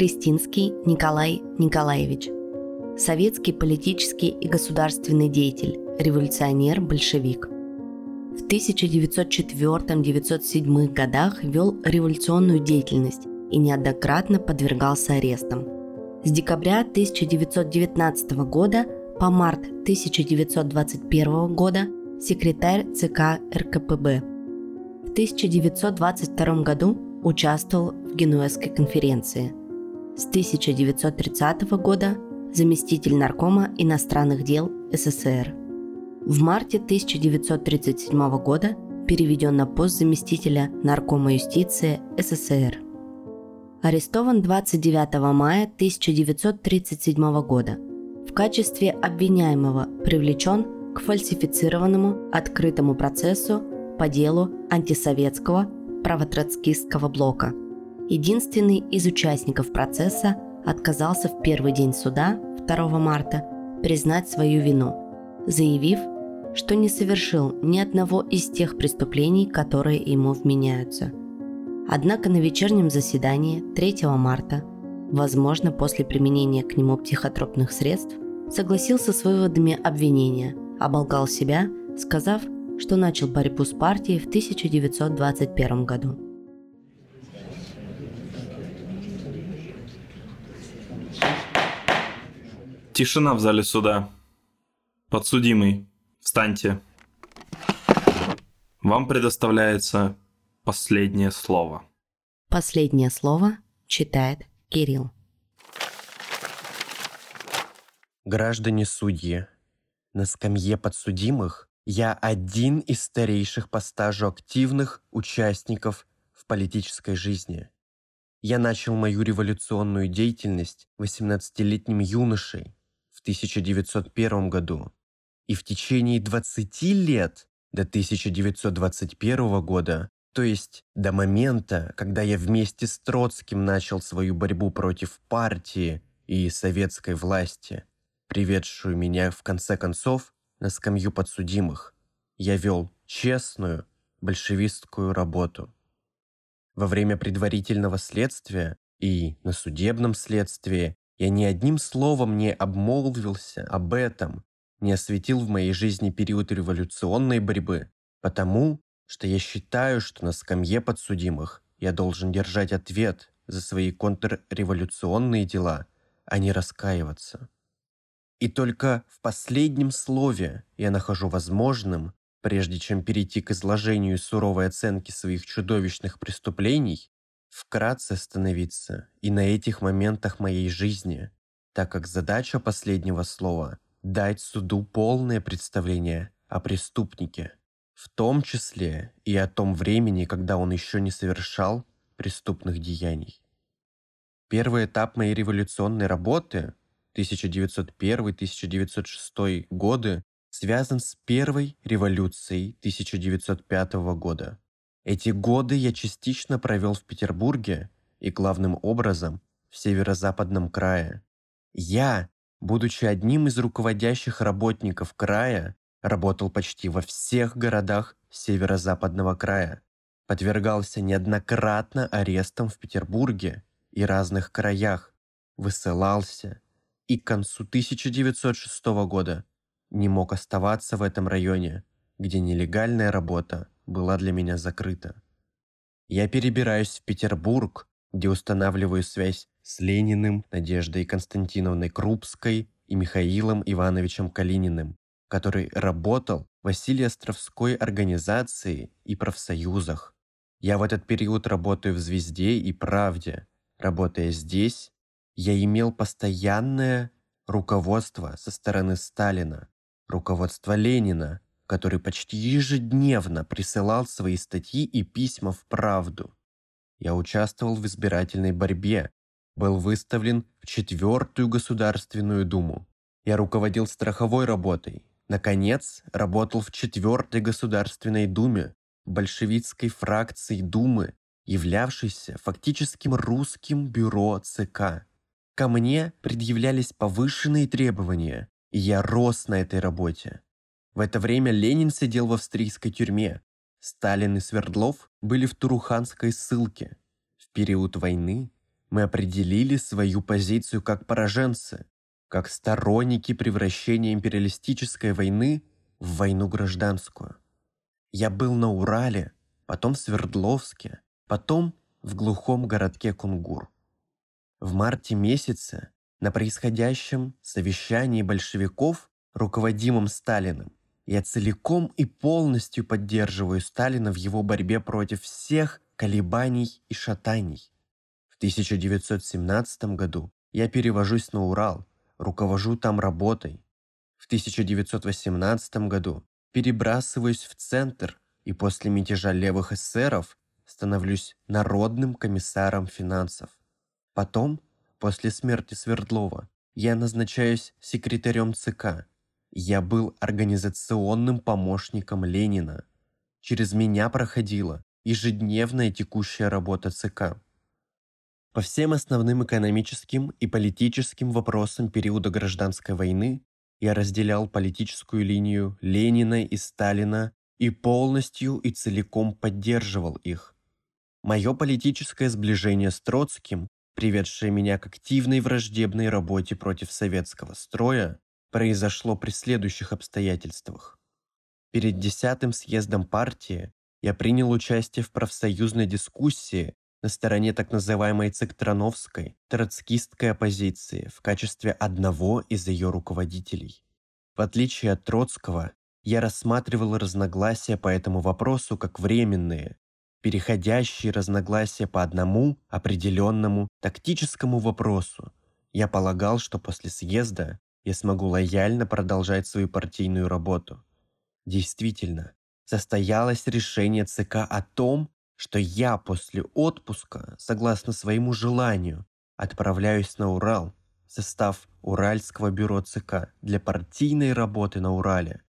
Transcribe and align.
Кристинский 0.00 0.72
Николай 0.86 1.42
Николаевич. 1.58 2.30
Советский 2.96 3.52
политический 3.52 4.28
и 4.28 4.48
государственный 4.48 5.28
деятель, 5.28 5.78
революционер, 5.98 6.80
большевик. 6.80 7.46
В 7.46 8.46
1904-1907 8.48 10.94
годах 10.94 11.44
вел 11.44 11.76
революционную 11.84 12.60
деятельность 12.60 13.26
и 13.50 13.58
неоднократно 13.58 14.38
подвергался 14.38 15.16
арестам. 15.16 15.68
С 16.24 16.30
декабря 16.30 16.80
1919 16.80 18.32
года 18.46 18.86
по 19.20 19.28
март 19.28 19.66
1921 19.66 21.54
года 21.54 21.88
секретарь 22.22 22.86
ЦК 22.94 23.38
РКПБ. 23.54 24.22
В 25.02 25.10
1922 25.10 26.62
году 26.62 26.96
участвовал 27.22 27.90
в 27.90 28.16
Генуэзской 28.16 28.70
конференции. 28.70 29.59
С 30.16 30.26
1930 30.26 31.70
года 31.78 32.16
заместитель 32.52 33.16
наркома 33.16 33.70
иностранных 33.78 34.42
дел 34.42 34.70
СССР. 34.92 35.54
В 36.26 36.42
марте 36.42 36.78
1937 36.78 38.42
года 38.42 38.76
переведен 39.06 39.56
на 39.56 39.66
пост 39.66 39.98
заместителя 39.98 40.70
наркома 40.82 41.34
юстиции 41.34 42.00
СССР. 42.18 42.80
Арестован 43.82 44.42
29 44.42 45.32
мая 45.32 45.64
1937 45.64 47.42
года. 47.42 47.78
В 48.28 48.34
качестве 48.34 48.90
обвиняемого 48.90 49.88
привлечен 50.04 50.94
к 50.94 51.00
фальсифицированному 51.00 52.30
открытому 52.32 52.94
процессу 52.94 53.62
по 53.98 54.08
делу 54.08 54.50
антисоветского 54.70 55.70
правотроцкистского 56.02 57.08
блока. 57.08 57.54
Единственный 58.10 58.78
из 58.90 59.06
участников 59.06 59.72
процесса 59.72 60.36
отказался 60.66 61.28
в 61.28 61.42
первый 61.42 61.70
день 61.70 61.94
суда, 61.94 62.40
2 62.66 62.88
марта, 62.98 63.44
признать 63.84 64.28
свою 64.28 64.60
вину, 64.62 64.96
заявив, 65.46 66.00
что 66.52 66.74
не 66.74 66.88
совершил 66.88 67.54
ни 67.62 67.78
одного 67.78 68.22
из 68.22 68.50
тех 68.50 68.76
преступлений, 68.76 69.46
которые 69.46 69.98
ему 69.98 70.32
вменяются. 70.32 71.12
Однако 71.88 72.28
на 72.28 72.38
вечернем 72.38 72.90
заседании 72.90 73.60
3 73.76 73.98
марта, 74.16 74.64
возможно 75.12 75.70
после 75.70 76.04
применения 76.04 76.64
к 76.64 76.76
нему 76.76 76.96
психотропных 76.96 77.70
средств, 77.70 78.16
согласился 78.50 79.12
с 79.12 79.22
выводами 79.22 79.78
обвинения, 79.84 80.56
оболгал 80.80 81.28
себя, 81.28 81.70
сказав, 81.96 82.42
что 82.76 82.96
начал 82.96 83.28
борьбу 83.28 83.64
с 83.64 83.70
партией 83.70 84.18
в 84.18 84.26
1921 84.26 85.84
году. 85.84 86.29
Тишина 93.00 93.32
в 93.32 93.40
зале 93.40 93.62
суда. 93.62 94.10
Подсудимый, 95.08 95.88
встаньте. 96.20 96.82
Вам 98.82 99.08
предоставляется 99.08 100.18
последнее 100.64 101.30
слово. 101.30 101.82
Последнее 102.50 103.08
слово 103.08 103.56
читает 103.86 104.40
Кирилл. 104.68 105.10
Граждане 108.26 108.84
судьи, 108.84 109.46
на 110.12 110.26
скамье 110.26 110.76
подсудимых 110.76 111.70
я 111.86 112.12
один 112.12 112.80
из 112.80 113.02
старейших 113.02 113.70
по 113.70 113.80
стажу 113.80 114.26
активных 114.26 115.02
участников 115.10 116.06
в 116.34 116.44
политической 116.44 117.16
жизни. 117.16 117.70
Я 118.42 118.58
начал 118.58 118.94
мою 118.94 119.22
революционную 119.22 120.06
деятельность 120.08 120.86
18-летним 120.98 122.00
юношей 122.00 122.74
в 123.20 123.22
1901 123.22 124.48
году 124.48 124.92
и 125.46 125.54
в 125.54 125.62
течение 125.62 126.20
20 126.20 126.82
лет 126.82 127.48
до 127.72 127.82
1921 127.82 129.60
года, 129.60 130.10
то 130.32 130.42
есть 130.42 130.84
до 130.94 131.12
момента, 131.12 131.92
когда 131.96 132.22
я 132.22 132.38
вместе 132.38 132.86
с 132.86 132.98
Троцким 133.00 133.64
начал 133.64 134.00
свою 134.00 134.34
борьбу 134.34 134.70
против 134.70 135.20
партии 135.28 136.02
и 136.26 136.48
советской 136.50 137.14
власти, 137.14 137.84
приведшую 138.28 138.96
меня 138.96 139.30
в 139.30 139.42
конце 139.42 139.76
концов 139.76 140.32
на 140.60 140.70
скамью 140.70 141.12
подсудимых. 141.12 141.94
Я 142.38 142.56
вел 142.56 142.90
честную 143.06 143.86
большевистскую 144.20 145.12
работу. 145.12 145.74
Во 146.74 146.86
время 146.86 147.16
предварительного 147.16 147.98
следствия 147.98 148.78
и 149.00 149.36
на 149.42 149.52
судебном 149.52 150.14
следствии 150.14 150.96
я 151.20 151.28
ни 151.28 151.44
одним 151.44 151.76
словом 151.76 152.38
не 152.38 152.50
обмолвился 152.50 153.62
об 153.64 153.92
этом, 153.92 154.42
не 154.80 154.92
осветил 154.92 155.38
в 155.40 155.50
моей 155.50 155.74
жизни 155.74 156.08
период 156.08 156.50
революционной 156.50 157.40
борьбы, 157.40 157.90
потому 158.22 158.80
что 159.04 159.26
я 159.26 159.38
считаю, 159.38 160.00
что 160.00 160.24
на 160.24 160.32
скамье 160.32 160.80
подсудимых 160.80 161.62
я 161.78 161.92
должен 161.92 162.32
держать 162.32 162.72
ответ 162.72 163.34
за 163.46 163.60
свои 163.60 163.92
контрреволюционные 163.92 165.44
дела, 165.44 165.86
а 166.24 166.38
не 166.38 166.52
раскаиваться. 166.52 167.50
И 168.38 168.48
только 168.48 169.04
в 169.06 169.20
последнем 169.20 169.90
слове 169.90 170.64
я 170.78 170.90
нахожу 170.90 171.28
возможным, 171.28 172.14
прежде 172.40 172.78
чем 172.78 173.04
перейти 173.04 173.42
к 173.42 173.50
изложению 173.50 174.16
суровой 174.16 174.68
оценки 174.68 175.10
своих 175.10 175.44
чудовищных 175.44 176.18
преступлений, 176.18 177.10
вкратце 177.50 178.12
остановиться 178.12 179.08
и 179.20 179.30
на 179.30 179.40
этих 179.40 179.82
моментах 179.82 180.40
моей 180.40 180.70
жизни, 180.70 181.30
так 181.72 181.92
как 181.92 182.06
задача 182.06 182.58
последнего 182.58 183.24
слова– 183.24 183.78
дать 184.02 184.40
суду 184.40 184.82
полное 184.82 185.42
представление 185.42 186.32
о 186.48 186.58
преступнике, 186.60 187.52
в 187.94 188.08
том 188.08 188.40
числе 188.40 189.12
и 189.26 189.36
о 189.36 189.46
том 189.46 189.74
времени, 189.74 190.24
когда 190.24 190.56
он 190.56 190.70
еще 190.70 191.02
не 191.02 191.10
совершал 191.10 191.84
преступных 192.16 192.78
деяний. 192.78 193.42
Первый 194.48 194.86
этап 194.86 195.16
моей 195.16 195.34
революционной 195.34 196.06
работы 196.06 196.72
1901-1906 197.16 199.66
годы 199.70 200.22
связан 200.48 200.98
с 200.98 201.14
первой 201.24 201.76
революцией 201.84 202.76
1905 202.80 203.92
года. 204.16 204.58
Эти 205.04 205.30
годы 205.30 205.74
я 205.76 205.92
частично 205.92 206.58
провел 206.58 206.94
в 206.94 207.04
Петербурге 207.04 207.90
и 208.18 208.30
главным 208.30 208.78
образом 208.82 209.40
в 209.70 209.78
северо-западном 209.78 210.68
крае. 210.68 211.22
Я, 211.72 212.28
будучи 212.60 213.06
одним 213.06 213.46
из 213.46 213.56
руководящих 213.58 214.40
работников 214.40 215.14
края, 215.14 215.76
работал 216.02 216.50
почти 216.50 216.88
во 216.88 217.00
всех 217.00 217.56
городах 217.56 218.16
северо-западного 218.28 219.34
края, 219.34 219.82
подвергался 220.26 221.00
неоднократно 221.00 222.06
арестам 222.06 222.68
в 222.68 222.78
Петербурге 222.78 223.64
и 223.92 224.04
разных 224.04 224.52
краях, 224.52 225.14
высылался, 225.56 226.60
и 227.06 227.18
к 227.18 227.26
концу 227.26 227.64
1906 227.64 228.86
года 229.06 229.44
не 229.90 230.08
мог 230.08 230.32
оставаться 230.32 230.96
в 230.96 231.02
этом 231.02 231.26
районе, 231.26 231.84
где 232.18 232.38
нелегальная 232.38 233.10
работа 233.10 233.68
была 233.90 234.16
для 234.16 234.32
меня 234.32 234.56
закрыта. 234.56 235.20
Я 236.08 236.28
перебираюсь 236.28 236.98
в 236.98 237.04
Петербург, 237.04 237.88
где 238.12 238.28
устанавливаю 238.28 239.02
связь 239.02 239.48
с 239.62 239.80
Лениным, 239.80 240.44
Надеждой 240.50 241.04
Константиновной 241.04 241.90
Крупской 241.90 242.70
и 242.86 242.94
Михаилом 242.94 243.62
Ивановичем 243.66 244.30
Калининым, 244.30 244.96
который 245.28 245.70
работал 245.72 246.48
в 246.62 246.66
Василий-Островской 246.66 247.74
организации 247.74 248.90
и 249.04 249.14
профсоюзах. 249.14 250.14
Я 250.58 250.76
в 250.78 250.82
этот 250.82 251.06
период 251.06 251.46
работаю 251.46 251.94
в 251.94 251.98
«Звезде» 251.98 252.58
и 252.58 252.72
«Правде». 252.72 253.46
Работая 253.78 254.30
здесь, 254.30 254.92
я 255.36 255.58
имел 255.62 255.90
постоянное 255.90 257.10
руководство 257.46 258.34
со 258.36 258.50
стороны 258.50 258.96
Сталина, 258.96 259.68
руководство 260.06 260.74
Ленина, 260.74 261.40
который 261.70 262.00
почти 262.00 262.36
ежедневно 262.36 263.44
присылал 263.44 264.04
свои 264.04 264.36
статьи 264.36 264.84
и 264.84 265.04
письма 265.04 265.52
в 265.52 265.64
«Правду». 265.66 266.36
Я 266.98 267.14
участвовал 267.14 267.76
в 267.76 267.86
избирательной 267.86 268.50
борьбе, 268.50 269.12
был 269.54 269.78
выставлен 269.78 270.44
в 270.58 270.66
Четвертую 270.66 271.46
Государственную 271.46 272.44
Думу. 272.44 272.88
Я 273.24 273.36
руководил 273.36 273.86
страховой 273.86 274.46
работой. 274.46 275.04
Наконец, 275.28 276.02
работал 276.12 276.60
в 276.60 276.72
Четвертой 276.72 277.40
Государственной 277.40 278.26
Думе, 278.26 278.74
большевистской 279.04 279.90
фракции 279.90 280.62
Думы, 280.62 281.14
являвшейся 281.44 282.36
фактическим 282.42 283.14
русским 283.14 283.86
бюро 283.86 284.40
ЦК. 284.40 285.06
Ко 285.54 285.68
мне 285.68 286.14
предъявлялись 286.20 286.92
повышенные 286.92 287.68
требования, 287.68 288.48
и 288.72 288.78
я 288.80 289.02
рос 289.02 289.46
на 289.46 289.60
этой 289.60 289.78
работе. 289.78 290.40
В 291.00 291.02
это 291.02 291.18
время 291.18 291.50
Ленин 291.50 291.88
сидел 291.88 292.26
в 292.26 292.34
австрийской 292.34 292.90
тюрьме. 292.90 293.40
Сталин 293.78 294.36
и 294.36 294.40
Свердлов 294.40 295.10
были 295.22 295.46
в 295.46 295.54
Туруханской 295.54 296.30
ссылке. 296.30 296.98
В 297.38 297.48
период 297.54 297.96
войны 297.96 298.52
мы 298.90 299.00
определили 299.04 299.78
свою 299.78 300.20
позицию 300.20 300.82
как 300.82 301.06
пораженцы, 301.06 301.86
как 302.28 302.50
сторонники 302.50 303.32
превращения 303.32 304.12
империалистической 304.12 305.14
войны 305.14 305.64
в 306.00 306.16
войну 306.16 306.48
гражданскую. 306.48 307.38
Я 308.12 308.28
был 308.28 308.52
на 308.52 308.70
Урале, 308.70 309.32
потом 309.64 309.94
в 309.94 309.98
Свердловске, 309.98 311.00
потом 311.26 311.74
в 312.02 312.14
глухом 312.14 312.68
городке 312.68 313.14
Кунгур. 313.14 313.72
В 314.60 314.74
марте 314.74 315.14
месяце 315.14 315.92
на 316.20 316.30
происходящем 316.30 317.32
совещании 317.40 318.20
большевиков, 318.20 319.10
руководимом 319.32 320.06
Сталиным, 320.06 320.74
я 321.10 321.22
целиком 321.22 321.92
и 321.96 322.04
полностью 322.04 322.84
поддерживаю 322.84 323.60
Сталина 323.60 324.12
в 324.12 324.14
его 324.14 324.44
борьбе 324.44 324.78
против 324.78 325.22
всех 325.22 325.80
колебаний 325.96 326.80
и 326.88 326.94
шатаний. 326.94 327.72
В 328.28 328.36
1917 328.36 329.96
году 329.96 330.30
я 330.52 330.68
перевожусь 330.68 331.32
на 331.32 331.42
Урал, 331.46 331.84
руковожу 332.16 332.76
там 332.76 333.00
работой. 333.00 333.60
В 334.18 334.26
1918 334.26 335.88
году 335.88 336.22
перебрасываюсь 336.52 337.42
в 337.42 337.56
центр 337.56 338.20
и 338.44 338.52
после 338.52 338.88
мятежа 338.88 339.32
левых 339.32 339.72
эсеров 339.72 340.38
становлюсь 340.64 341.36
народным 341.48 342.14
комиссаром 342.14 342.86
финансов. 342.86 343.50
Потом, 344.14 344.60
после 345.00 345.32
смерти 345.32 345.74
Свердлова, 345.74 346.48
я 346.76 346.94
назначаюсь 346.94 347.74
секретарем 347.80 348.54
ЦК. 348.54 349.08
Я 349.52 349.80
был 349.80 350.16
организационным 350.20 351.40
помощником 351.40 352.24
Ленина. 352.24 352.84
Через 353.40 353.72
меня 353.72 354.08
проходила 354.08 354.84
ежедневная 355.04 355.90
текущая 355.90 356.48
работа 356.48 356.90
ЦК. 356.90 357.40
По 358.52 358.60
всем 358.60 358.92
основным 358.92 359.44
экономическим 359.44 360.30
и 360.40 360.46
политическим 360.46 361.30
вопросам 361.30 361.90
периода 361.90 362.30
гражданской 362.30 362.94
войны 362.94 363.42
я 363.80 363.94
разделял 363.94 364.48
политическую 364.48 365.24
линию 365.24 365.78
Ленина 365.80 366.44
и 366.44 366.56
Сталина 366.56 367.32
и 367.58 367.70
полностью 367.70 368.58
и 368.58 368.70
целиком 368.70 369.34
поддерживал 369.34 370.16
их. 370.16 370.54
Мое 371.22 371.54
политическое 371.54 372.30
сближение 372.30 372.90
с 372.90 373.00
Троцким, 373.00 373.68
приведшее 373.94 374.50
меня 374.50 374.78
к 374.78 374.86
активной 374.86 375.40
враждебной 375.40 376.08
работе 376.08 376.56
против 376.56 376.92
советского 376.92 377.54
строя, 377.54 378.18
произошло 378.50 379.16
при 379.16 379.30
следующих 379.30 379.92
обстоятельствах. 379.92 380.98
Перед 381.70 381.98
десятым 381.98 382.52
съездом 382.52 383.04
партии 383.04 383.72
я 384.02 384.14
принял 384.14 384.50
участие 384.50 385.04
в 385.04 385.12
профсоюзной 385.12 385.86
дискуссии 385.86 386.74
на 387.02 387.08
стороне 387.08 387.52
так 387.52 387.70
называемой 387.70 388.30
циктрановской, 388.30 389.36
троцкистской 389.48 390.32
оппозиции 390.32 391.08
в 391.14 391.20
качестве 391.20 391.72
одного 391.72 392.40
из 392.40 392.66
ее 392.66 392.90
руководителей. 392.90 393.82
В 394.36 394.42
отличие 394.42 394.92
от 394.92 395.04
Троцкого, 395.04 395.72
я 396.02 396.20
рассматривал 396.20 396.96
разногласия 396.96 397.76
по 397.76 397.88
этому 397.88 398.20
вопросу 398.20 398.76
как 398.76 398.98
временные, 398.98 399.76
переходящие 400.22 401.12
разногласия 401.12 401.86
по 401.86 402.02
одному 402.02 402.58
определенному 402.68 403.68
тактическому 403.80 404.58
вопросу. 404.58 405.32
Я 405.72 405.88
полагал, 405.88 406.38
что 406.38 406.58
после 406.58 406.90
съезда 406.90 407.60
я 407.84 407.94
смогу 407.94 408.26
лояльно 408.26 408.86
продолжать 408.86 409.46
свою 409.46 409.68
партийную 409.68 410.28
работу. 410.28 410.84
Действительно, 411.46 412.32
состоялось 412.64 413.46
решение 413.46 414.04
ЦК 414.04 414.36
о 414.48 414.62
том, 414.62 415.10
что 415.36 415.58
я 415.58 415.96
после 415.96 416.42
отпуска, 416.42 417.34
согласно 417.38 417.92
своему 417.92 418.32
желанию, 418.32 419.06
отправляюсь 419.36 420.18
на 420.18 420.30
Урал, 420.30 420.74
в 421.06 421.12
состав 421.12 421.66
Уральского 421.82 422.50
бюро 422.50 422.82
ЦК 422.82 423.32
для 423.40 423.58
партийной 423.58 424.34
работы 424.34 424.80
на 424.80 424.92
Урале. 424.92 425.42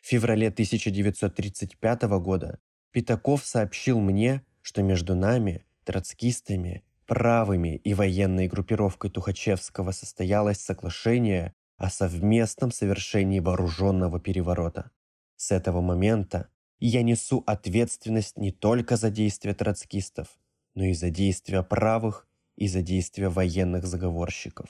В 0.00 0.08
феврале 0.08 0.48
1935 0.48 2.02
года 2.20 2.60
Пятаков 2.92 3.44
сообщил 3.44 4.00
мне, 4.00 4.44
что 4.62 4.82
между 4.82 5.14
нами 5.14 5.66
троцкистами, 5.84 6.84
правыми 7.06 7.76
и 7.76 7.94
военной 7.94 8.48
группировкой 8.48 9.10
Тухачевского 9.10 9.92
состоялось 9.92 10.60
соглашение 10.60 11.54
о 11.76 11.90
совместном 11.90 12.70
совершении 12.70 13.40
вооруженного 13.40 14.18
переворота. 14.18 14.90
С 15.36 15.52
этого 15.52 15.80
момента 15.80 16.48
я 16.78 17.02
несу 17.02 17.42
ответственность 17.46 18.36
не 18.38 18.50
только 18.50 18.96
за 18.96 19.10
действия 19.10 19.54
троцкистов, 19.54 20.28
но 20.74 20.84
и 20.84 20.94
за 20.94 21.10
действия 21.10 21.62
правых 21.62 22.26
и 22.56 22.68
за 22.68 22.82
действия 22.82 23.28
военных 23.28 23.86
заговорщиков. 23.86 24.68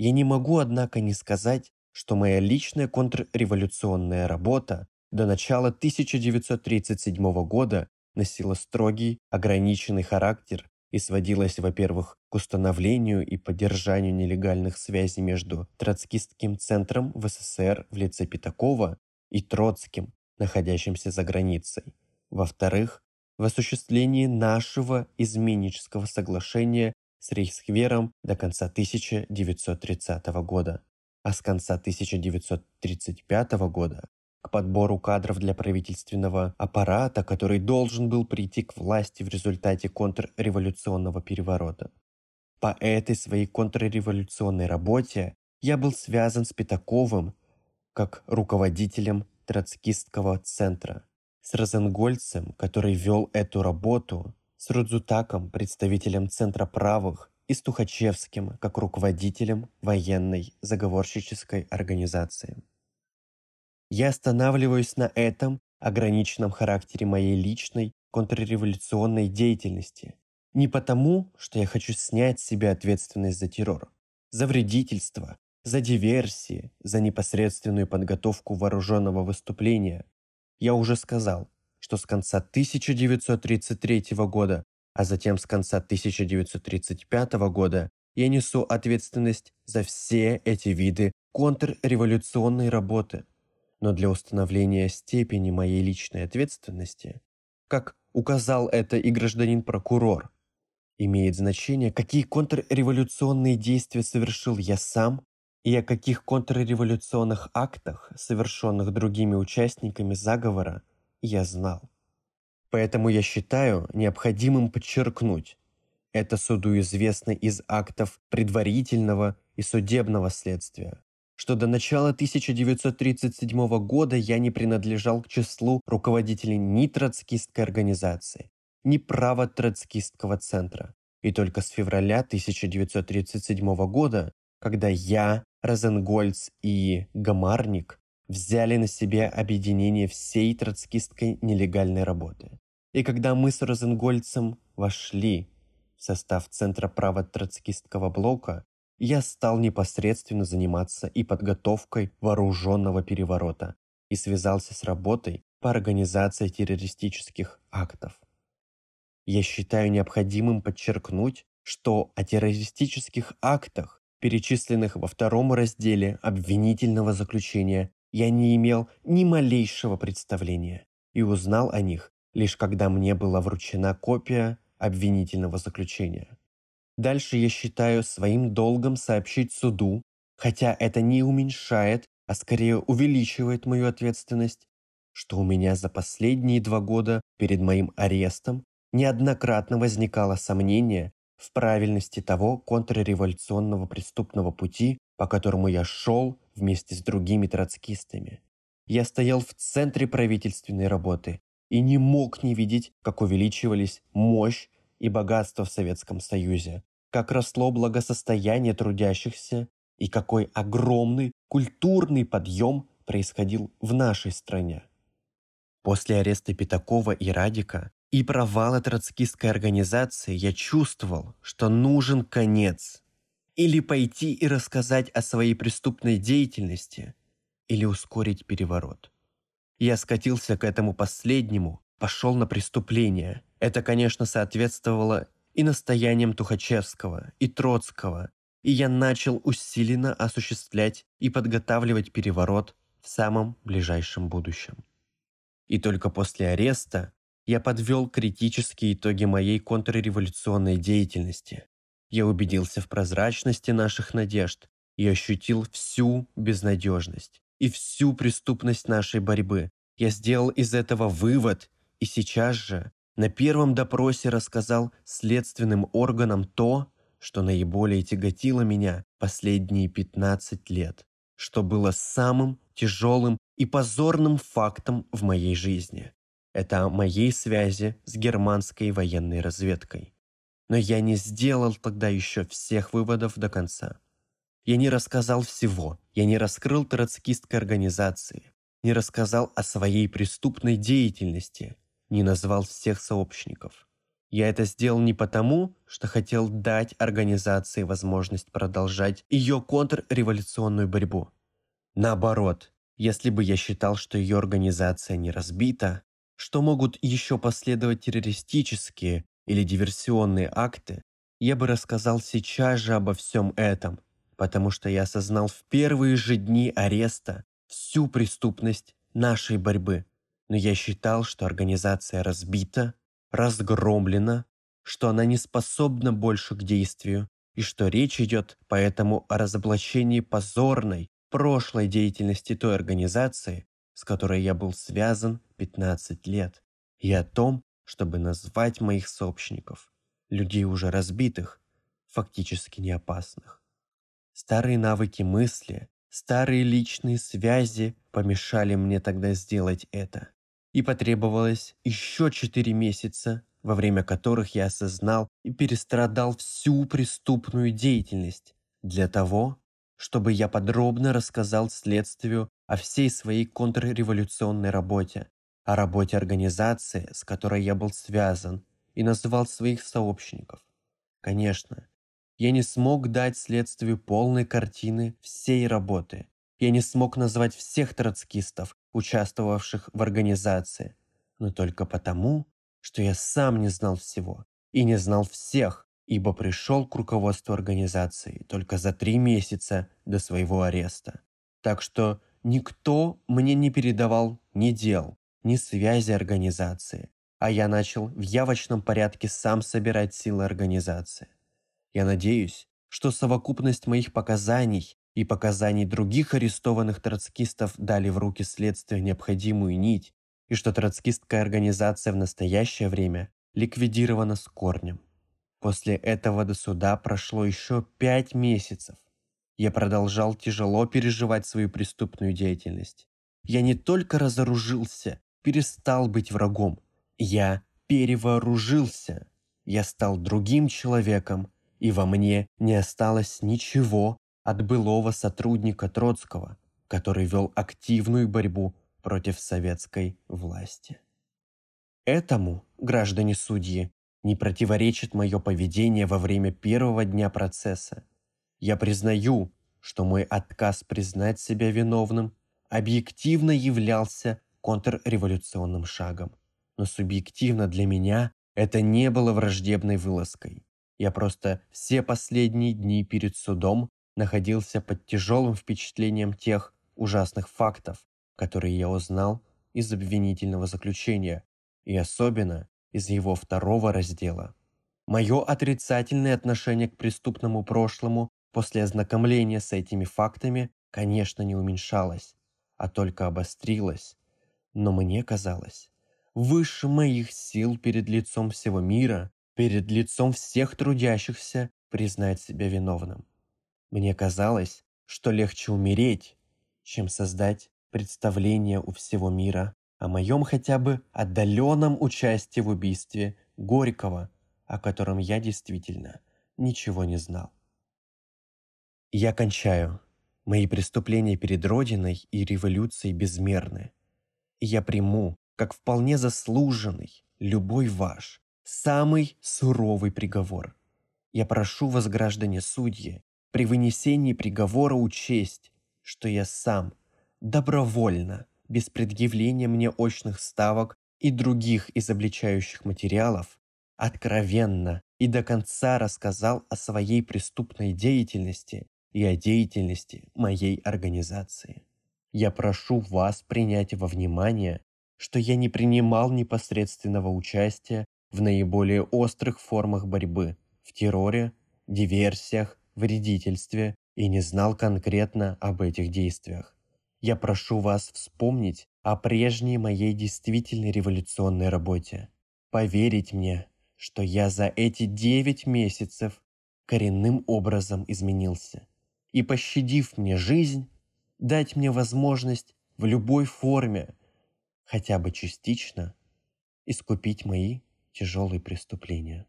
Я 0.00 0.12
не 0.12 0.24
могу, 0.24 0.56
однако, 0.56 1.02
не 1.02 1.12
сказать, 1.12 1.74
что 1.92 2.16
моя 2.16 2.40
личная 2.40 2.88
контрреволюционная 2.88 4.26
работа 4.26 4.88
до 5.10 5.26
начала 5.26 5.68
1937 5.68 7.14
года 7.44 7.86
носила 8.14 8.54
строгий, 8.54 9.18
ограниченный 9.28 10.02
характер 10.02 10.70
и 10.90 10.98
сводилась, 10.98 11.58
во-первых, 11.58 12.16
к 12.30 12.34
установлению 12.34 13.26
и 13.26 13.36
поддержанию 13.36 14.14
нелегальных 14.14 14.78
связей 14.78 15.20
между 15.20 15.68
Троцкистским 15.76 16.58
центром 16.58 17.12
в 17.14 17.28
СССР 17.28 17.86
в 17.90 17.96
лице 17.98 18.24
Пятакова 18.24 18.96
и 19.28 19.42
Троцким, 19.42 20.14
находящимся 20.38 21.10
за 21.10 21.24
границей. 21.24 21.94
Во-вторых, 22.30 23.02
в 23.36 23.44
осуществлении 23.44 24.24
нашего 24.24 25.08
изменнического 25.18 26.06
соглашения 26.06 26.94
с 27.20 27.30
Рейхсхвером 27.32 28.12
до 28.24 28.34
конца 28.34 28.66
1930 28.66 30.26
года, 30.42 30.82
а 31.22 31.32
с 31.32 31.40
конца 31.40 31.74
1935 31.74 33.52
года 33.52 34.08
к 34.42 34.50
подбору 34.50 34.98
кадров 34.98 35.38
для 35.38 35.54
правительственного 35.54 36.54
аппарата, 36.56 37.22
который 37.22 37.58
должен 37.58 38.08
был 38.08 38.24
прийти 38.24 38.62
к 38.62 38.76
власти 38.76 39.22
в 39.22 39.28
результате 39.28 39.88
контрреволюционного 39.88 41.20
переворота. 41.20 41.90
По 42.58 42.76
этой 42.80 43.16
своей 43.16 43.46
контрреволюционной 43.46 44.66
работе 44.66 45.34
я 45.60 45.76
был 45.76 45.92
связан 45.92 46.44
с 46.44 46.52
Пятаковым 46.52 47.34
как 47.92 48.22
руководителем 48.26 49.26
троцкистского 49.44 50.38
центра, 50.38 51.04
с 51.42 51.54
Розенгольцем, 51.54 52.52
который 52.52 52.94
вел 52.94 53.28
эту 53.32 53.62
работу, 53.62 54.34
с 54.60 54.68
Рудзутаком, 54.68 55.50
представителем 55.50 56.28
Центра 56.28 56.66
правых, 56.66 57.32
и 57.48 57.54
с 57.54 57.62
Тухачевским, 57.62 58.58
как 58.58 58.76
руководителем 58.76 59.70
военной 59.80 60.54
заговорщической 60.60 61.62
организации. 61.70 62.62
Я 63.90 64.10
останавливаюсь 64.10 64.98
на 64.98 65.10
этом 65.14 65.62
ограниченном 65.78 66.50
характере 66.50 67.06
моей 67.06 67.40
личной 67.40 67.94
контрреволюционной 68.10 69.28
деятельности. 69.28 70.16
Не 70.52 70.68
потому, 70.68 71.32
что 71.38 71.58
я 71.58 71.64
хочу 71.64 71.94
снять 71.94 72.38
с 72.38 72.44
себя 72.44 72.72
ответственность 72.72 73.38
за 73.38 73.48
террор, 73.48 73.90
за 74.30 74.46
вредительство, 74.46 75.38
за 75.64 75.80
диверсии, 75.80 76.70
за 76.84 77.00
непосредственную 77.00 77.86
подготовку 77.86 78.52
вооруженного 78.52 79.24
выступления. 79.24 80.04
Я 80.58 80.74
уже 80.74 80.96
сказал, 80.96 81.50
что 81.80 81.96
с 81.96 82.06
конца 82.06 82.38
1933 82.38 84.04
года, 84.10 84.64
а 84.94 85.04
затем 85.04 85.36
с 85.36 85.46
конца 85.46 85.78
1935 85.78 87.32
года 87.50 87.90
я 88.14 88.28
несу 88.28 88.62
ответственность 88.62 89.52
за 89.64 89.82
все 89.82 90.40
эти 90.44 90.68
виды 90.68 91.12
контрреволюционной 91.32 92.68
работы– 92.68 93.24
но 93.80 93.92
для 93.92 94.10
установления 94.10 94.88
степени 94.88 95.50
моей 95.50 95.82
личной 95.82 96.24
ответственности, 96.24 97.20
как 97.68 97.94
указал 98.12 98.68
это 98.68 98.96
и 98.96 99.10
гражданин-прокурор, 99.10 100.30
имеет 100.98 101.34
значение, 101.34 101.90
какие 101.90 102.22
контрреволюционные 102.22 103.56
действия 103.56 104.02
совершил 104.02 104.58
я 104.58 104.76
сам 104.76 105.24
и 105.64 105.74
о 105.76 105.82
каких 105.82 106.24
контрреволюционных 106.24 107.48
актах, 107.54 108.12
совершенных 108.16 108.92
другими 108.92 109.34
участниками 109.34 110.14
заговора, 110.14 110.82
я 111.22 111.44
знал. 111.44 111.90
Поэтому 112.70 113.08
я 113.08 113.22
считаю 113.22 113.88
необходимым 113.92 114.70
подчеркнуть, 114.70 115.56
это 116.12 116.36
суду 116.36 116.76
известно 116.80 117.30
из 117.30 117.62
актов 117.68 118.18
предварительного 118.30 119.36
и 119.54 119.62
судебного 119.62 120.28
следствия, 120.30 121.00
что 121.36 121.54
до 121.54 121.68
начала 121.68 122.10
1937 122.10 123.86
года 123.86 124.16
я 124.16 124.38
не 124.40 124.50
принадлежал 124.50 125.22
к 125.22 125.28
числу 125.28 125.80
руководителей 125.86 126.58
ни 126.58 126.88
троцкистской 126.88 127.62
организации, 127.62 128.50
ни 128.82 128.98
право-троцкистского 128.98 130.36
центра. 130.38 130.94
И 131.22 131.32
только 131.32 131.60
с 131.60 131.68
февраля 131.68 132.20
1937 132.20 133.76
года, 133.86 134.32
когда 134.58 134.88
я, 134.88 135.44
Розенгольц 135.62 136.50
и 136.62 137.06
Гамарник 137.14 137.99
взяли 138.30 138.76
на 138.76 138.86
себя 138.86 139.28
объединение 139.28 140.06
всей 140.06 140.54
троцкистской 140.54 141.38
нелегальной 141.42 142.04
работы. 142.04 142.60
И 142.92 143.02
когда 143.02 143.34
мы 143.34 143.50
с 143.50 143.60
Розенгольцем 143.60 144.56
вошли 144.76 145.48
в 145.96 146.04
состав 146.04 146.48
Центра 146.48 146.86
права 146.86 147.24
троцкистского 147.24 148.08
блока, 148.08 148.64
я 148.98 149.20
стал 149.20 149.58
непосредственно 149.58 150.44
заниматься 150.44 151.08
и 151.08 151.24
подготовкой 151.24 152.12
вооруженного 152.20 153.02
переворота 153.02 153.74
и 154.10 154.14
связался 154.14 154.74
с 154.74 154.84
работой 154.84 155.42
по 155.58 155.70
организации 155.70 156.46
террористических 156.48 157.60
актов. 157.72 158.20
Я 159.26 159.42
считаю 159.42 159.90
необходимым 159.90 160.62
подчеркнуть, 160.62 161.46
что 161.62 162.12
о 162.14 162.22
террористических 162.22 163.32
актах, 163.42 164.02
перечисленных 164.20 164.94
во 164.94 165.08
втором 165.08 165.52
разделе 165.52 166.18
обвинительного 166.22 167.12
заключения, 167.12 167.90
я 168.12 168.30
не 168.30 168.56
имел 168.56 168.88
ни 169.04 169.24
малейшего 169.24 169.96
представления 169.96 170.86
и 171.12 171.22
узнал 171.22 171.70
о 171.70 171.80
них 171.80 172.12
лишь 172.34 172.56
когда 172.56 172.88
мне 172.88 173.14
была 173.14 173.40
вручена 173.40 173.94
копия 173.94 174.58
обвинительного 174.78 175.58
заключения. 175.58 176.38
Дальше 176.96 177.36
я 177.36 177.48
считаю 177.48 178.02
своим 178.02 178.54
долгом 178.54 178.96
сообщить 178.96 179.52
суду, 179.52 180.02
хотя 180.36 180.76
это 180.78 181.00
не 181.00 181.22
уменьшает, 181.22 182.06
а 182.26 182.34
скорее 182.34 182.78
увеличивает 182.78 183.66
мою 183.66 183.86
ответственность, 183.86 184.66
что 185.12 185.38
у 185.38 185.44
меня 185.44 185.74
за 185.74 185.88
последние 185.88 186.60
два 186.60 186.80
года 186.80 187.20
перед 187.38 187.60
моим 187.60 187.92
арестом 187.96 188.64
неоднократно 188.92 189.78
возникало 189.78 190.36
сомнение 190.36 191.12
в 191.36 191.52
правильности 191.52 192.20
того 192.20 192.58
контрреволюционного 192.58 193.86
преступного 193.86 194.50
пути, 194.50 194.98
по 195.20 195.26
которому 195.26 195.68
я 195.68 195.84
шел 195.84 196.38
вместе 196.54 196.94
с 196.94 197.02
другими 197.02 197.46
троцкистами. 197.46 198.40
Я 198.86 199.04
стоял 199.04 199.40
в 199.40 199.52
центре 199.52 200.06
правительственной 200.06 200.88
работы 200.88 201.42
и 201.68 201.82
не 201.82 201.98
мог 201.98 202.42
не 202.42 202.54
видеть, 202.54 202.94
как 203.02 203.20
увеличивались 203.20 204.00
мощь 204.14 204.70
и 204.98 205.10
богатство 205.10 205.66
в 205.66 205.70
Советском 205.70 206.20
Союзе, 206.20 206.84
как 207.10 207.32
росло 207.32 207.70
благосостояние 207.70 208.72
трудящихся 208.72 209.68
и 209.98 210.08
какой 210.08 210.44
огромный 210.54 211.32
культурный 211.48 212.24
подъем 212.24 212.88
происходил 213.04 213.70
в 213.78 213.92
нашей 213.92 214.32
стране. 214.32 214.84
После 215.82 216.16
ареста 216.16 216.54
Пятакова 216.54 217.10
и 217.10 217.30
Радика 217.30 217.90
и 218.10 218.22
провала 218.22 218.80
троцкистской 218.80 219.50
организации 219.50 220.32
я 220.32 220.54
чувствовал, 220.54 221.34
что 221.42 221.68
нужен 221.68 222.24
конец. 222.24 223.02
Или 223.56 223.80
пойти 223.80 224.32
и 224.32 224.46
рассказать 224.46 225.10
о 225.10 225.22
своей 225.22 225.54
преступной 225.54 226.18
деятельности, 226.18 227.14
или 227.68 227.84
ускорить 227.84 228.46
переворот. 228.46 229.10
Я 229.78 229.96
скатился 229.96 230.56
к 230.56 230.64
этому 230.64 230.94
последнему, 230.94 231.82
пошел 231.98 232.34
на 232.34 232.46
преступление. 232.46 233.42
Это, 233.58 233.82
конечно, 233.82 234.26
соответствовало 234.26 235.28
и 235.54 235.62
настояниям 235.62 236.34
Тухачевского, 236.34 237.32
и 237.38 237.48
Троцкого, 237.48 238.30
и 238.62 238.70
я 238.70 238.88
начал 238.88 239.40
усиленно 239.44 240.12
осуществлять 240.12 241.06
и 241.18 241.30
подготавливать 241.30 242.12
переворот 242.12 242.74
в 243.00 243.08
самом 243.08 243.56
ближайшем 243.64 244.28
будущем. 244.28 244.84
И 245.66 245.78
только 245.78 246.10
после 246.10 246.48
ареста 246.48 247.12
я 247.46 247.60
подвел 247.60 248.08
критические 248.08 248.94
итоги 248.94 249.24
моей 249.24 249.58
контрреволюционной 249.58 250.76
деятельности. 250.76 251.69
Я 252.10 252.26
убедился 252.26 252.80
в 252.80 252.88
прозрачности 252.88 253.70
наших 253.70 254.14
надежд 254.14 254.68
и 254.96 255.06
ощутил 255.06 255.66
всю 255.70 256.28
безнадежность 256.36 257.40
и 257.58 257.70
всю 257.70 258.12
преступность 258.12 258.88
нашей 258.88 259.20
борьбы. 259.20 259.70
Я 259.96 260.10
сделал 260.10 260.48
из 260.48 260.74
этого 260.74 261.08
вывод 261.08 261.70
и 262.00 262.04
сейчас 262.04 262.56
же 262.56 262.90
на 263.16 263.28
первом 263.28 263.74
допросе 263.74 264.28
рассказал 264.28 264.92
следственным 265.04 265.88
органам 265.92 266.44
то, 266.44 266.92
что 267.18 267.42
наиболее 267.42 268.02
тяготило 268.02 268.62
меня 268.62 269.04
последние 269.18 269.88
15 269.88 270.70
лет, 270.70 271.04
что 271.36 271.62
было 271.62 271.90
самым 271.90 272.58
тяжелым 272.74 273.36
и 273.56 273.66
позорным 273.66 274.38
фактом 274.38 275.06
в 275.12 275.22
моей 275.22 275.54
жизни. 275.54 276.12
Это 276.54 276.84
о 276.84 276.88
моей 276.88 277.30
связи 277.30 277.96
с 278.04 278.16
германской 278.16 278.90
военной 278.90 279.40
разведкой. 279.40 280.14
Но 280.70 280.76
я 280.76 281.00
не 281.00 281.16
сделал 281.16 281.74
тогда 281.74 282.08
еще 282.08 282.44
всех 282.44 282.94
выводов 282.94 283.36
до 283.36 283.48
конца. 283.50 283.98
Я 284.64 284.76
не 284.76 284.88
рассказал 284.88 285.42
всего, 285.42 285.98
я 286.14 286.24
не 286.24 286.38
раскрыл 286.38 286.84
троцкистской 286.84 287.58
организации, 287.58 288.52
не 288.84 288.92
рассказал 288.92 289.50
о 289.56 289.64
своей 289.64 290.08
преступной 290.08 290.76
деятельности, 290.76 291.76
не 292.08 292.22
назвал 292.22 292.62
всех 292.62 293.00
сообщников. 293.00 293.88
Я 294.30 294.48
это 294.48 294.64
сделал 294.64 295.00
не 295.00 295.12
потому, 295.12 295.74
что 295.86 296.06
хотел 296.06 296.48
дать 296.48 296.94
организации 296.98 297.82
возможность 297.82 298.52
продолжать 298.52 299.24
ее 299.28 299.60
контрреволюционную 299.60 300.86
борьбу. 300.86 301.30
Наоборот, 301.96 302.72
если 302.96 303.30
бы 303.30 303.42
я 303.42 303.56
считал, 303.56 303.96
что 303.96 304.18
ее 304.18 304.38
организация 304.38 305.16
не 305.16 305.32
разбита, 305.32 306.02
что 306.36 306.62
могут 306.62 306.96
еще 307.02 307.38
последовать 307.38 308.02
террористические 308.02 309.24
или 309.50 309.64
диверсионные 309.64 310.48
акты, 310.54 311.02
я 311.40 311.56
бы 311.56 311.66
рассказал 311.66 312.20
сейчас 312.20 312.78
же 312.78 312.94
обо 312.94 313.14
всем 313.14 313.52
этом, 313.56 313.98
потому 314.36 314.70
что 314.70 314.88
я 314.88 315.02
осознал 315.02 315.48
в 315.48 315.64
первые 315.68 316.14
же 316.14 316.36
дни 316.36 316.72
ареста 316.76 317.42
всю 317.66 318.06
преступность 318.06 318.94
нашей 319.12 319.56
борьбы. 319.56 320.04
Но 320.48 320.54
я 320.54 320.76
считал, 320.76 321.24
что 321.24 321.46
организация 321.46 322.22
разбита, 322.22 322.94
разгромлена, 323.32 324.44
что 324.84 325.08
она 325.08 325.24
не 325.24 325.36
способна 325.36 326.12
больше 326.12 326.54
к 326.54 326.62
действию, 326.62 327.28
и 327.56 327.62
что 327.62 327.88
речь 327.88 328.20
идет 328.20 328.56
поэтому 328.68 329.26
о 329.28 329.36
разоблачении 329.36 330.20
позорной 330.20 331.10
прошлой 331.28 331.88
деятельности 331.88 332.54
той 332.54 332.76
организации, 332.76 333.66
с 333.94 334.04
которой 334.04 334.42
я 334.42 334.54
был 334.54 334.72
связан 334.72 335.40
15 335.56 336.24
лет, 336.28 336.62
и 337.00 337.12
о 337.12 337.24
том, 337.24 337.64
чтобы 337.90 338.20
назвать 338.20 338.80
моих 338.80 339.08
сообщников, 339.08 339.92
людей 340.28 340.62
уже 340.62 340.92
разбитых, 340.92 341.60
фактически 342.06 342.80
не 342.80 342.92
опасных. 342.92 343.64
Старые 344.32 344.78
навыки 344.78 345.24
мысли, 345.24 345.88
старые 346.08 346.62
личные 346.62 347.18
связи 347.18 347.96
помешали 348.12 348.76
мне 348.76 349.00
тогда 349.00 349.34
сделать 349.34 349.88
это. 349.90 350.28
И 350.72 350.82
потребовалось 350.82 351.74
еще 351.82 352.30
четыре 352.30 352.74
месяца, 352.74 353.42
во 353.64 353.74
время 353.74 354.04
которых 354.04 354.54
я 354.54 354.66
осознал 354.66 355.26
и 355.42 355.52
перестрадал 355.52 356.36
всю 356.36 356.84
преступную 356.84 357.72
деятельность 357.72 358.54
для 358.84 359.08
того, 359.08 359.58
чтобы 359.96 360.30
я 360.30 360.46
подробно 360.46 361.12
рассказал 361.12 361.68
следствию 361.68 362.50
о 362.68 362.76
всей 362.76 363.10
своей 363.10 363.46
контрреволюционной 363.46 364.70
работе, 364.70 365.28
о 365.72 365.76
работе 365.76 366.16
организации, 366.16 367.08
с 367.12 367.24
которой 367.24 367.62
я 367.62 367.74
был 367.74 367.90
связан, 367.90 368.64
и 368.94 369.02
назвал 369.02 369.46
своих 369.46 369.82
сообщников. 369.82 370.60
Конечно, 371.20 371.86
я 372.38 372.50
не 372.50 372.62
смог 372.62 373.08
дать 373.08 373.36
следствию 373.36 373.98
полной 373.98 374.44
картины 374.44 375.14
всей 375.20 375.66
работы. 375.66 376.26
Я 376.58 376.70
не 376.70 376.80
смог 376.80 377.16
назвать 377.16 377.54
всех 377.54 377.94
троцкистов, 377.94 378.76
участвовавших 378.92 379.90
в 379.92 380.02
организации, 380.02 380.96
но 381.38 381.52
только 381.52 381.86
потому, 381.86 382.46
что 382.80 383.02
я 383.02 383.14
сам 383.14 383.60
не 383.60 383.68
знал 383.68 383.96
всего 383.96 384.46
и 384.72 384.84
не 384.84 384.96
знал 384.96 385.24
всех, 385.24 385.86
ибо 386.06 386.32
пришел 386.32 386.86
к 386.86 386.96
руководству 386.96 387.54
организации 387.54 388.44
только 388.48 388.76
за 388.76 388.92
три 388.92 389.18
месяца 389.18 389.88
до 390.04 390.18
своего 390.18 390.62
ареста. 390.62 391.20
Так 391.62 391.82
что 391.82 392.20
Никто 392.42 393.20
мне 393.28 393.54
не 393.54 393.70
передавал 393.70 394.40
ни 394.54 394.70
дел, 394.70 395.18
ни 395.42 395.56
связи 395.56 396.12
организации, 396.12 397.10
а 397.38 397.50
я 397.50 397.68
начал 397.68 398.08
в 398.08 398.20
явочном 398.20 398.82
порядке 398.82 399.28
сам 399.28 399.62
собирать 399.62 400.14
силы 400.14 400.44
организации. 400.44 401.28
Я 401.94 402.04
надеюсь, 402.04 402.68
что 402.88 403.10
совокупность 403.10 403.86
моих 403.86 404.12
показаний 404.12 404.96
и 405.14 405.24
показаний 405.24 405.84
других 405.84 406.34
арестованных 406.34 407.00
троцкистов 407.00 407.74
дали 407.76 408.08
в 408.08 408.18
руки 408.18 408.44
следствию 408.44 409.02
необходимую 409.02 409.78
нить, 409.78 410.14
и 410.48 410.54
что 410.54 410.72
троцкистская 410.72 411.42
организация 411.42 412.12
в 412.12 412.16
настоящее 412.16 412.88
время 412.88 413.30
ликвидирована 413.54 414.36
с 414.36 414.46
корнем. 414.46 415.00
После 415.60 415.96
этого 415.96 416.44
до 416.44 416.54
суда 416.54 416.96
прошло 416.96 417.44
еще 417.44 417.86
пять 417.98 418.34
месяцев, 418.34 418.96
я 419.60 419.70
продолжал 419.70 420.34
тяжело 420.34 420.86
переживать 420.86 421.44
свою 421.44 421.68
преступную 421.68 422.32
деятельность. 422.32 423.06
Я 423.42 423.60
не 423.60 423.74
только 423.74 424.18
разоружился, 424.18 425.20
перестал 425.42 426.08
быть 426.08 426.32
врагом. 426.32 426.80
Я 427.18 427.62
перевооружился. 427.86 429.26
Я 429.64 429.84
стал 429.84 430.16
другим 430.16 430.68
человеком, 430.68 431.50
и 431.78 431.92
во 431.92 432.06
мне 432.06 432.46
не 432.58 432.74
осталось 432.74 433.42
ничего 433.42 434.16
от 434.44 434.64
былого 434.64 435.10
сотрудника 435.10 435.88
Троцкого, 435.88 436.56
который 436.88 437.26
вел 437.26 437.52
активную 437.54 438.28
борьбу 438.28 438.74
против 439.02 439.38
советской 439.38 440.18
власти. 440.28 440.98
Этому, 442.04 442.64
граждане 442.78 443.34
судьи, 443.34 443.92
не 444.22 444.36
противоречит 444.36 445.14
мое 445.14 445.38
поведение 445.38 446.06
во 446.06 446.18
время 446.18 446.52
первого 446.52 447.04
дня 447.04 447.30
процесса. 447.30 448.04
Я 448.58 448.76
признаю, 448.76 449.52
что 449.80 450.04
мой 450.04 450.22
отказ 450.22 450.84
признать 450.84 451.40
себя 451.40 451.70
виновным 451.70 452.34
объективно 452.68 453.50
являлся 453.50 454.40
контрреволюционным 454.60 455.84
шагом. 455.84 456.34
Но 456.76 456.84
субъективно 456.84 457.66
для 457.66 457.86
меня 457.86 458.32
это 458.54 458.82
не 458.82 459.10
было 459.10 459.32
враждебной 459.32 459.96
вылазкой. 459.96 460.64
Я 460.98 461.10
просто 461.10 461.62
все 461.70 462.02
последние 462.02 462.72
дни 462.74 463.04
перед 463.04 463.36
судом 463.36 463.90
находился 464.16 464.80
под 464.80 465.06
тяжелым 465.06 465.54
впечатлением 465.54 466.34
тех 466.34 466.74
ужасных 466.94 467.48
фактов, 467.48 468.04
которые 468.36 468.78
я 468.78 468.88
узнал 468.88 469.42
из 469.72 469.92
обвинительного 469.92 470.66
заключения, 470.66 471.44
и 471.84 471.96
особенно 471.96 472.68
из 472.92 473.08
его 473.08 473.34
второго 473.34 473.92
раздела. 473.92 474.54
Мое 475.06 475.42
отрицательное 475.42 476.34
отношение 476.34 476.88
к 476.88 476.96
преступному 476.96 477.64
прошлому 477.64 478.30
после 478.52 478.82
ознакомления 478.82 479.60
с 479.60 479.72
этими 479.72 480.04
фактами, 480.04 480.70
конечно, 480.90 481.42
не 481.42 481.54
уменьшалось, 481.54 482.36
а 482.76 482.88
только 482.88 483.26
обострилось. 483.26 484.16
Но 484.74 484.92
мне 484.92 485.22
казалось, 485.22 485.90
выше 486.34 486.88
моих 486.88 487.32
сил 487.32 487.76
перед 487.76 488.08
лицом 488.08 488.50
всего 488.50 488.80
мира, 488.80 489.32
перед 489.54 489.90
лицом 489.90 490.32
всех 490.32 490.76
трудящихся 490.76 491.70
признать 491.88 492.40
себя 492.40 492.68
виновным. 492.68 493.26
Мне 493.90 494.14
казалось, 494.14 494.84
что 495.06 495.32
легче 495.32 495.72
умереть, 495.72 496.36
чем 496.82 497.08
создать 497.08 497.70
представление 497.90 498.80
у 498.80 498.92
всего 498.92 499.28
мира 499.28 499.74
о 499.98 500.08
моем 500.08 500.44
хотя 500.44 500.78
бы 500.78 501.02
отдаленном 501.12 502.00
участии 502.00 502.60
в 502.60 502.68
убийстве 502.68 503.36
Горького, 503.56 504.30
о 504.66 504.78
котором 504.78 505.18
я 505.18 505.40
действительно 505.40 506.20
ничего 506.56 507.04
не 507.04 507.16
знал. 507.16 507.52
Я 509.12 509.32
кончаю. 509.32 510.00
Мои 510.46 510.66
преступления 510.66 511.36
перед 511.36 511.64
Родиной 511.64 512.26
и 512.30 512.44
революцией 512.44 513.12
безмерны. 513.12 513.92
Я 514.60 514.82
приму, 514.82 515.36
как 515.56 515.72
вполне 515.72 516.18
заслуженный, 516.18 517.24
любой 517.38 517.88
ваш, 517.88 518.42
самый 518.62 519.36
суровый 519.40 520.12
приговор. 520.12 520.76
Я 521.32 521.46
прошу 521.46 521.88
вас, 521.88 522.08
граждане 522.08 522.60
судьи, 522.60 523.22
при 523.52 523.64
вынесении 523.64 524.32
приговора 524.32 524.94
учесть, 524.94 525.72
что 526.02 526.28
я 526.28 526.44
сам 526.44 526.92
добровольно, 527.40 528.46
без 528.68 528.90
предъявления 528.90 529.66
мне 529.66 529.90
очных 529.90 530.40
ставок 530.40 530.98
и 531.18 531.30
других 531.30 531.90
изобличающих 531.94 532.84
материалов, 532.84 533.58
откровенно 533.96 535.02
и 535.18 535.26
до 535.26 535.42
конца 535.42 535.98
рассказал 535.98 536.64
о 536.68 536.76
своей 536.76 537.22
преступной 537.22 537.92
деятельности 537.92 538.86
и 539.12 539.24
о 539.24 539.36
деятельности 539.36 540.28
моей 540.34 540.76
организации. 540.78 541.86
Я 542.32 542.50
прошу 542.50 543.00
вас 543.00 543.42
принять 543.42 543.94
во 543.94 544.06
внимание, 544.06 544.80
что 545.16 545.38
я 545.38 545.56
не 545.56 545.68
принимал 545.68 546.30
непосредственного 546.30 547.28
участия 547.28 548.04
в 548.30 548.40
наиболее 548.40 549.02
острых 549.02 549.60
формах 549.60 550.06
борьбы, 550.06 550.56
в 550.82 550.92
терроре, 550.92 551.52
диверсиях, 551.88 552.78
вредительстве 552.94 553.96
и 554.14 554.28
не 554.28 554.40
знал 554.40 554.76
конкретно 554.76 555.56
об 555.60 555.82
этих 555.82 556.10
действиях. 556.10 556.76
Я 557.20 557.36
прошу 557.36 557.80
вас 557.80 558.10
вспомнить 558.12 558.86
о 559.02 559.16
прежней 559.16 559.78
моей 559.78 560.12
действительно 560.12 560.90
революционной 560.90 561.68
работе. 561.68 562.28
Поверить 562.70 563.32
мне, 563.32 563.66
что 563.96 564.22
я 564.22 564.48
за 564.48 564.72
эти 564.74 565.04
девять 565.04 565.66
месяцев 565.66 566.40
коренным 566.86 567.44
образом 567.46 568.04
изменился. 568.08 568.86
И 569.32 569.42
пощадив 569.42 570.16
мне 570.16 570.36
жизнь, 570.36 570.88
дать 571.40 571.74
мне 571.74 571.90
возможность 571.90 572.74
в 572.96 573.06
любой 573.06 573.44
форме, 573.46 574.14
хотя 574.84 575.18
бы 575.18 575.30
частично, 575.30 576.14
искупить 576.86 577.44
мои 577.44 577.80
тяжелые 578.12 578.60
преступления. 578.60 579.46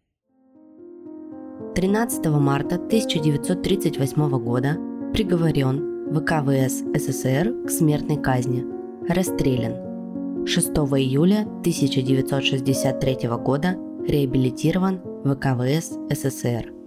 13 1.76 2.26
марта 2.28 2.76
1938 2.76 4.44
года 4.44 4.78
приговорен 5.14 5.92
ВКВС 6.14 6.84
СССР 6.96 7.66
к 7.66 7.70
смертной 7.70 8.22
казни, 8.22 8.64
расстрелян. 9.08 10.46
6 10.48 10.68
июля 10.70 11.42
1963 11.42 13.28
года 13.38 13.78
реабилитирован 14.08 15.02
ВКВС 15.24 15.98
СССР. 16.10 16.81